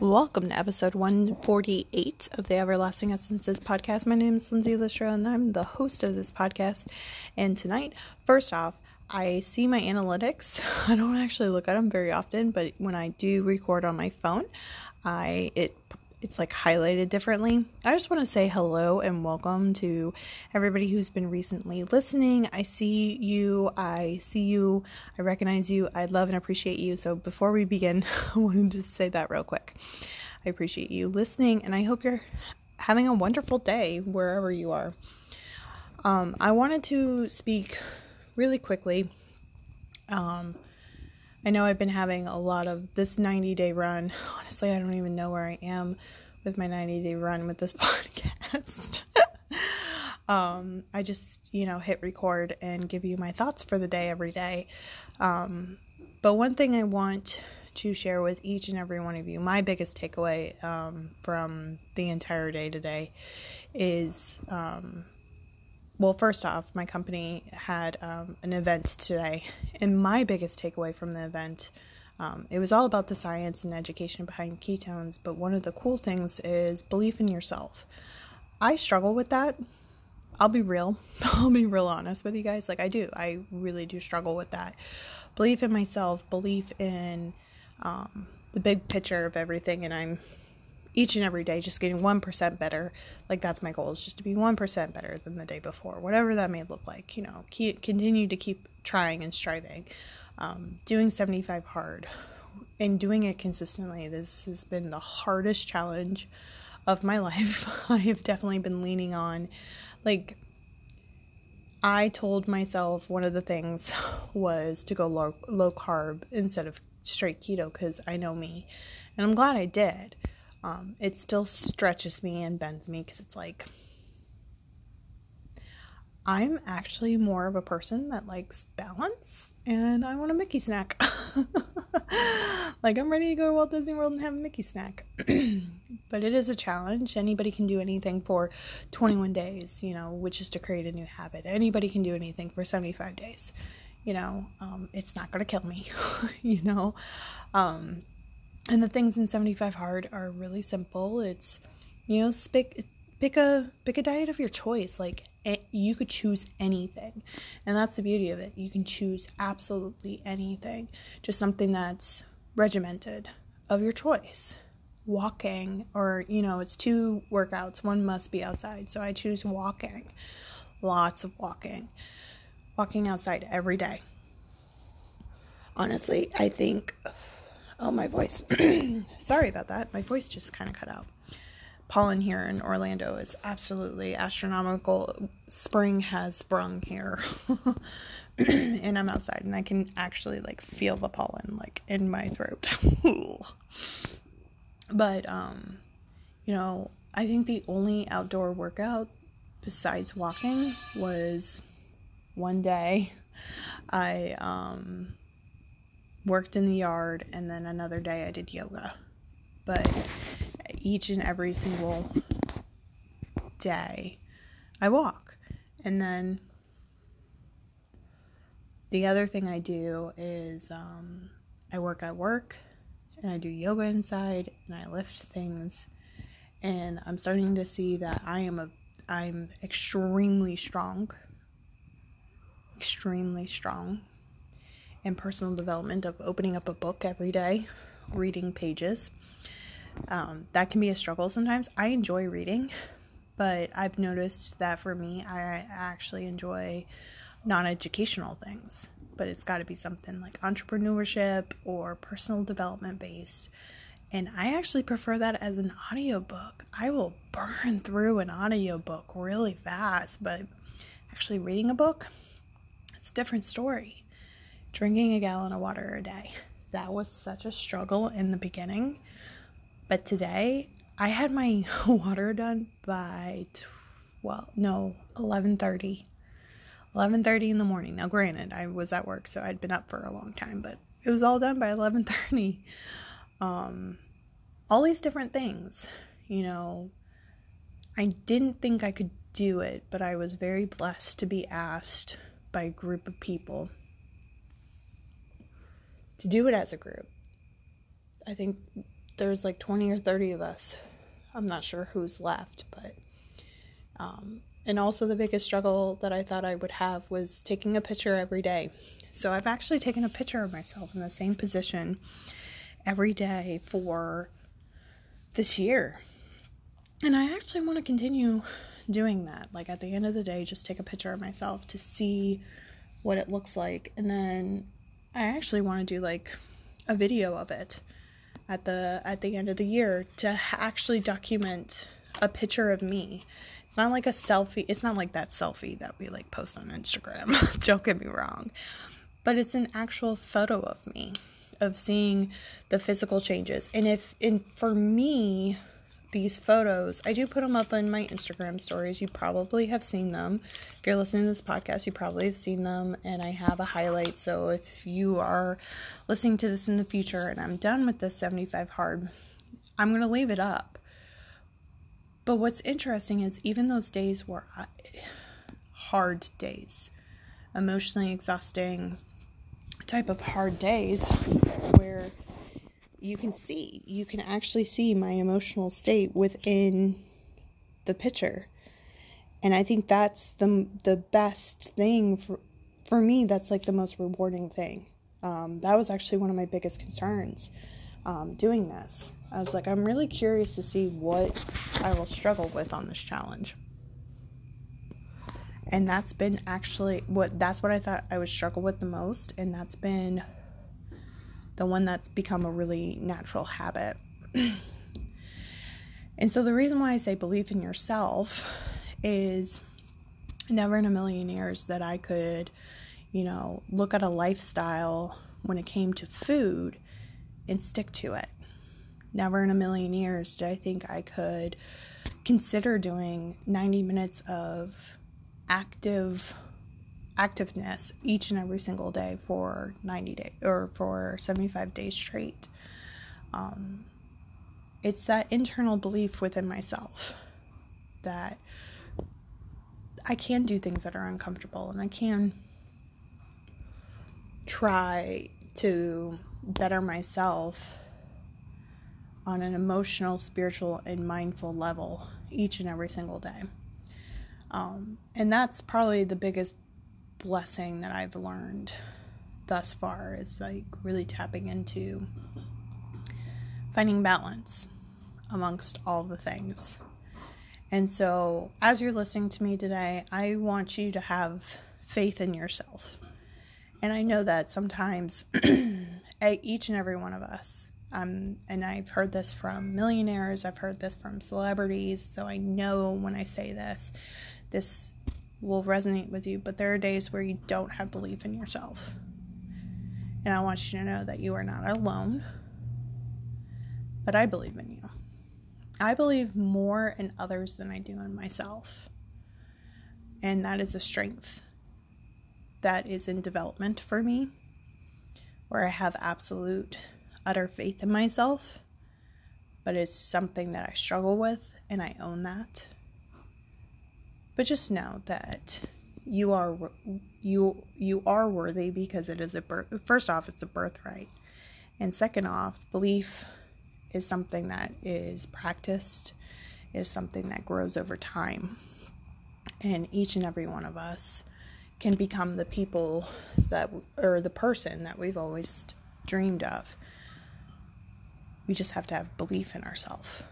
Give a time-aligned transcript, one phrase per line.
[0.00, 4.04] Welcome to episode 148 of the Everlasting Essences podcast.
[4.04, 6.88] My name is Lindsay Listro and I'm the host of this podcast.
[7.38, 7.94] And tonight,
[8.26, 8.74] first off,
[9.08, 10.60] I see my analytics.
[10.88, 14.10] I don't actually look at them very often, but when I do record on my
[14.10, 14.44] phone,
[15.02, 15.74] I it
[16.22, 17.64] it's like highlighted differently.
[17.84, 20.14] I just want to say hello and welcome to
[20.54, 22.48] everybody who's been recently listening.
[22.52, 24.82] I see you, I see you,
[25.18, 26.96] I recognize you, I love and appreciate you.
[26.96, 28.04] So before we begin,
[28.34, 29.74] I wanted to say that real quick.
[30.44, 32.22] I appreciate you listening and I hope you're
[32.78, 34.94] having a wonderful day wherever you are.
[36.02, 37.78] Um, I wanted to speak
[38.36, 39.08] really quickly.
[40.08, 40.54] Um,
[41.46, 44.12] I know I've been having a lot of this 90 day run.
[44.40, 45.96] Honestly, I don't even know where I am
[46.44, 49.02] with my 90 day run with this podcast.
[50.28, 54.08] um, I just, you know, hit record and give you my thoughts for the day
[54.08, 54.66] every day.
[55.20, 55.78] Um,
[56.20, 57.40] but one thing I want
[57.76, 62.10] to share with each and every one of you, my biggest takeaway um, from the
[62.10, 63.12] entire day today
[63.72, 65.04] is um,
[65.98, 69.44] well, first off, my company had um, an event today,
[69.80, 71.70] and my biggest takeaway from the event,
[72.20, 75.18] um, it was all about the science and education behind ketones.
[75.22, 77.86] But one of the cool things is belief in yourself.
[78.60, 79.54] I struggle with that.
[80.38, 80.96] I'll be real.
[81.22, 82.68] I'll be real honest with you guys.
[82.68, 83.08] Like I do.
[83.14, 84.74] I really do struggle with that.
[85.34, 86.28] Belief in myself.
[86.28, 87.32] Belief in
[87.82, 90.18] um, the big picture of everything, and I'm
[90.96, 92.90] each and every day just getting 1% better.
[93.28, 96.34] Like that's my goal is just to be 1% better than the day before whatever
[96.34, 99.84] that may look like you know keep, continue to keep trying and striving.
[100.38, 102.06] Um, doing 75 hard
[102.78, 106.28] and doing it consistently this has been the hardest challenge
[106.86, 107.68] of my life.
[107.88, 109.48] I have definitely been leaning on
[110.04, 110.36] like
[111.82, 113.92] i told myself one of the things
[114.34, 118.66] was to go low, low carb instead of straight keto because i know me
[119.16, 120.14] and i'm glad i did
[120.66, 123.66] um, it still stretches me and bends me because it's like
[126.26, 131.00] I'm actually more of a person that likes balance and I want a Mickey snack.
[132.82, 135.04] like I'm ready to go to Walt Disney World and have a Mickey snack.
[135.18, 137.16] but it is a challenge.
[137.16, 138.50] Anybody can do anything for
[138.90, 141.42] 21 days, you know, which is to create a new habit.
[141.46, 143.52] Anybody can do anything for 75 days.
[144.02, 145.86] You know, um, it's not going to kill me,
[146.42, 146.96] you know.
[147.54, 148.02] Um,
[148.68, 151.20] and the things in 75 hard are really simple.
[151.20, 151.60] It's
[152.06, 152.84] you know pick
[153.20, 154.98] pick a pick a diet of your choice.
[154.98, 155.24] Like
[155.70, 157.22] you could choose anything.
[157.66, 158.52] And that's the beauty of it.
[158.56, 160.88] You can choose absolutely anything.
[161.22, 162.24] Just something that's
[162.56, 163.28] regimented
[163.70, 164.54] of your choice.
[165.06, 167.84] Walking or you know it's two workouts.
[167.84, 168.90] One must be outside.
[168.90, 170.04] So i choose walking.
[170.82, 171.88] Lots of walking.
[172.76, 174.00] Walking outside every day.
[175.76, 176.94] Honestly i think
[177.78, 178.42] Oh, my voice.
[179.18, 179.92] Sorry about that.
[179.92, 181.06] My voice just kind of cut out.
[181.88, 185.28] Pollen here in Orlando is absolutely astronomical.
[185.48, 187.20] Spring has sprung here.
[188.38, 192.66] and I'm outside and I can actually like feel the pollen like in my throat.
[194.92, 195.78] but um
[196.44, 199.08] you know, I think the only outdoor workout
[199.64, 201.60] besides walking was
[202.34, 203.12] one day
[203.90, 205.14] I um
[206.26, 208.92] worked in the yard, and then another day I did yoga.
[209.64, 209.88] But
[210.80, 212.10] each and every single
[213.60, 214.18] day
[214.80, 215.34] I walk.
[215.84, 216.40] And then
[218.90, 221.28] the other thing I do is um,
[221.72, 222.56] I work at work
[223.22, 225.86] and I do yoga inside and I lift things.
[226.62, 228.68] And I'm starting to see that I am a
[229.08, 231.10] I'm extremely strong.
[232.76, 234.00] Extremely strong
[235.06, 237.66] and personal development of opening up a book every day,
[238.12, 239.08] reading pages.
[240.08, 241.68] Um, that can be a struggle sometimes.
[241.76, 242.70] I enjoy reading,
[243.36, 246.84] but I've noticed that for me, I actually enjoy
[247.44, 248.88] non educational things.
[249.16, 253.48] But it's got to be something like entrepreneurship or personal development based.
[254.12, 256.64] And I actually prefer that as an audiobook.
[256.78, 260.42] I will burn through an audiobook really fast, but
[261.12, 262.08] actually reading a book,
[262.98, 264.02] it's a different story
[264.76, 266.30] drinking a gallon of water a day.
[266.72, 268.98] That was such a struggle in the beginning.
[269.88, 270.68] But today,
[270.98, 273.46] I had my water done by
[274.22, 276.04] well, no, 11:30.
[276.94, 277.96] 11:30 in the morning.
[277.96, 280.76] Now granted, I was at work, so I'd been up for a long time, but
[281.04, 282.58] it was all done by 11:30.
[283.40, 283.96] Um
[284.68, 285.88] all these different things,
[286.28, 286.90] you know,
[287.96, 292.18] I didn't think I could do it, but I was very blessed to be asked
[292.52, 293.70] by a group of people
[296.18, 297.06] to do it as a group.
[298.26, 298.56] I think
[299.16, 300.76] there's like 20 or 30 of us.
[301.34, 302.94] I'm not sure who's left, but
[303.98, 307.80] um, and also the biggest struggle that I thought I would have was taking a
[307.80, 308.70] picture every day.
[309.12, 311.98] So I've actually taken a picture of myself in the same position
[312.84, 314.28] every day for
[315.34, 316.00] this year.
[317.02, 318.42] And I actually want to continue
[318.90, 319.48] doing that.
[319.52, 322.42] Like at the end of the day, just take a picture of myself to see
[323.02, 323.92] what it looks like.
[323.96, 324.64] And then
[325.16, 326.30] I actually want to do like
[326.86, 327.80] a video of it
[328.50, 331.88] at the at the end of the year to actually document
[332.20, 333.24] a picture of me.
[333.66, 334.66] It's not like a selfie.
[334.68, 337.60] It's not like that selfie that we like post on Instagram.
[337.64, 338.50] Don't get me wrong.
[339.24, 341.14] But it's an actual photo of me
[341.60, 342.30] of seeing
[342.68, 343.70] the physical changes.
[343.72, 345.56] And if and for me
[346.16, 349.02] these photos, I do put them up on my Instagram stories.
[349.02, 350.40] You probably have seen them.
[350.80, 352.96] If you're listening to this podcast, you probably have seen them.
[353.04, 354.16] And I have a highlight.
[354.16, 355.58] So if you are
[356.08, 359.10] listening to this in the future and I'm done with this 75 hard,
[359.78, 360.78] I'm going to leave it up.
[362.24, 364.64] But what's interesting is even those days were uh,
[365.74, 366.90] hard days,
[367.54, 368.96] emotionally exhausting
[369.86, 371.10] type of hard days
[371.76, 372.10] where
[373.06, 376.96] you can see, you can actually see my emotional state within
[377.84, 378.46] the picture.
[379.42, 382.38] And I think that's the the best thing for
[382.88, 383.24] for me.
[383.24, 384.86] That's like the most rewarding thing.
[385.22, 387.50] Um, that was actually one of my biggest concerns
[388.04, 389.12] um, doing this.
[389.32, 391.36] I was like, I'm really curious to see what
[391.82, 393.56] I will struggle with on this challenge.
[395.72, 399.32] And that's been actually what that's what I thought I would struggle with the most,
[399.38, 400.22] and that's been
[401.56, 403.96] the one that's become a really natural habit.
[406.18, 408.46] and so the reason why I say believe in yourself
[409.02, 409.60] is
[410.48, 412.50] never in a million years that I could,
[413.12, 416.76] you know, look at a lifestyle when it came to food
[417.48, 418.28] and stick to it.
[419.14, 421.56] Never in a million years did I think I could
[422.24, 424.74] consider doing 90 minutes of
[425.48, 426.34] active
[427.18, 432.48] activeness each and every single day for 90 days or for 75 days straight.
[433.32, 433.84] Um,
[434.82, 437.14] it's that internal belief within myself
[438.02, 438.38] that
[440.08, 442.32] I can do things that are uncomfortable and I can
[444.46, 447.58] try to better myself
[449.26, 453.42] on an emotional, spiritual, and mindful level each and every single day.
[454.52, 456.54] Um, and that's probably the biggest
[457.18, 458.72] blessing that I've learned
[459.46, 462.00] thus far is like really tapping into
[463.74, 464.66] finding balance
[465.32, 466.78] amongst all the things.
[467.72, 471.42] And so, as you're listening to me today, I want you to have
[471.86, 472.98] faith in yourself.
[473.82, 475.24] And I know that sometimes
[476.42, 480.80] each and every one of us, um, and I've heard this from millionaires, I've heard
[480.80, 483.92] this from celebrities, so I know when I say this,
[484.50, 484.90] this
[485.40, 488.90] will resonate with you, but there are days where you don't have belief in yourself.
[490.24, 492.24] And I want you to know that you are not alone,
[494.04, 494.88] but I believe in you.
[495.80, 498.88] I believe more in others than I do in myself.
[500.22, 501.40] And that is a strength
[502.62, 504.28] that is in development for me,
[505.48, 506.76] where I have absolute,
[507.26, 508.58] utter faith in myself,
[509.64, 512.66] but it's something that I struggle with, and I own that
[514.36, 515.60] but just know that
[516.04, 516.56] you are
[517.22, 521.08] you you are worthy because it is a birth first off it's a birthright.
[521.80, 523.24] And second off belief
[523.92, 526.12] is something that is practiced
[526.72, 528.56] is something that grows over time.
[529.62, 531.22] And each and every one of us
[531.80, 533.06] can become the people
[533.50, 535.64] that or the person that we've always
[536.06, 536.74] dreamed of.
[538.46, 540.22] We just have to have belief in ourselves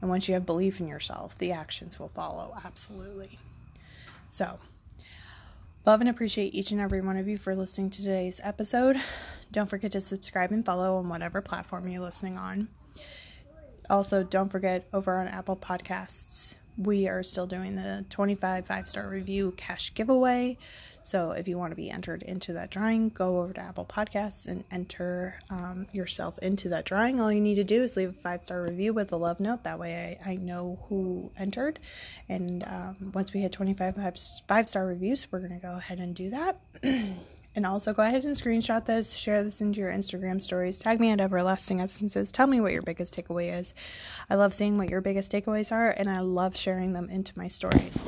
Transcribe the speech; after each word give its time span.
and 0.00 0.10
once 0.10 0.28
you 0.28 0.34
have 0.34 0.46
belief 0.46 0.80
in 0.80 0.88
yourself, 0.88 1.36
the 1.38 1.52
actions 1.52 1.98
will 1.98 2.08
follow. 2.08 2.54
Absolutely. 2.64 3.38
So, 4.28 4.58
love 5.84 6.00
and 6.00 6.10
appreciate 6.10 6.54
each 6.54 6.70
and 6.70 6.80
every 6.80 7.00
one 7.00 7.16
of 7.16 7.28
you 7.28 7.38
for 7.38 7.54
listening 7.54 7.90
to 7.90 8.02
today's 8.02 8.40
episode. 8.42 9.00
Don't 9.52 9.70
forget 9.70 9.92
to 9.92 10.00
subscribe 10.00 10.50
and 10.50 10.64
follow 10.64 10.96
on 10.96 11.08
whatever 11.08 11.40
platform 11.40 11.88
you're 11.88 12.02
listening 12.02 12.36
on. 12.36 12.68
Also, 13.88 14.24
don't 14.24 14.50
forget 14.50 14.84
over 14.92 15.18
on 15.18 15.28
Apple 15.28 15.56
Podcasts, 15.56 16.56
we 16.76 17.08
are 17.08 17.22
still 17.22 17.46
doing 17.46 17.76
the 17.76 18.04
25 18.10 18.66
five 18.66 18.88
star 18.88 19.08
review 19.08 19.54
cash 19.56 19.94
giveaway. 19.94 20.58
So 21.06 21.30
if 21.30 21.46
you 21.46 21.56
want 21.56 21.70
to 21.70 21.76
be 21.76 21.88
entered 21.88 22.24
into 22.24 22.52
that 22.54 22.70
drawing, 22.70 23.10
go 23.10 23.40
over 23.40 23.52
to 23.52 23.60
Apple 23.60 23.84
Podcasts 23.84 24.48
and 24.48 24.64
enter 24.72 25.36
um, 25.50 25.86
yourself 25.92 26.36
into 26.40 26.68
that 26.70 26.84
drawing. 26.84 27.20
All 27.20 27.30
you 27.30 27.40
need 27.40 27.54
to 27.54 27.64
do 27.64 27.80
is 27.80 27.96
leave 27.96 28.08
a 28.08 28.12
five 28.12 28.42
star 28.42 28.60
review 28.64 28.92
with 28.92 29.12
a 29.12 29.16
love 29.16 29.38
note. 29.38 29.62
That 29.62 29.78
way 29.78 30.18
I, 30.26 30.32
I 30.32 30.34
know 30.34 30.80
who 30.88 31.30
entered. 31.38 31.78
And 32.28 32.64
um, 32.64 33.12
once 33.14 33.32
we 33.32 33.38
hit 33.38 33.52
25 33.52 33.94
five 34.48 34.68
star 34.68 34.84
reviews, 34.84 35.28
we're 35.30 35.38
going 35.38 35.54
to 35.54 35.64
go 35.64 35.76
ahead 35.76 35.98
and 36.00 36.12
do 36.12 36.30
that. 36.30 36.56
And 37.54 37.64
also 37.64 37.94
go 37.94 38.02
ahead 38.02 38.26
and 38.26 38.36
screenshot 38.36 38.84
this, 38.84 39.14
share 39.14 39.42
this 39.42 39.62
into 39.62 39.80
your 39.80 39.90
Instagram 39.90 40.42
stories, 40.42 40.78
tag 40.78 41.00
me 41.00 41.10
at 41.10 41.22
Everlasting 41.22 41.80
Essences. 41.80 42.30
Tell 42.30 42.46
me 42.46 42.60
what 42.60 42.74
your 42.74 42.82
biggest 42.82 43.16
takeaway 43.16 43.58
is. 43.58 43.72
I 44.28 44.34
love 44.34 44.52
seeing 44.52 44.76
what 44.76 44.90
your 44.90 45.00
biggest 45.00 45.32
takeaways 45.32 45.72
are, 45.72 45.88
and 45.88 46.10
I 46.10 46.20
love 46.20 46.54
sharing 46.54 46.92
them 46.92 47.08
into 47.08 47.32
my 47.38 47.48
stories. 47.48 47.98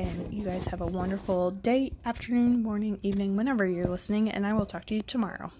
And 0.00 0.32
you 0.32 0.44
guys 0.46 0.66
have 0.68 0.80
a 0.80 0.86
wonderful 0.86 1.50
day, 1.50 1.92
afternoon, 2.06 2.62
morning, 2.62 2.98
evening, 3.02 3.36
whenever 3.36 3.66
you're 3.66 3.86
listening, 3.86 4.30
and 4.30 4.46
I 4.46 4.54
will 4.54 4.64
talk 4.64 4.86
to 4.86 4.94
you 4.94 5.02
tomorrow. 5.02 5.52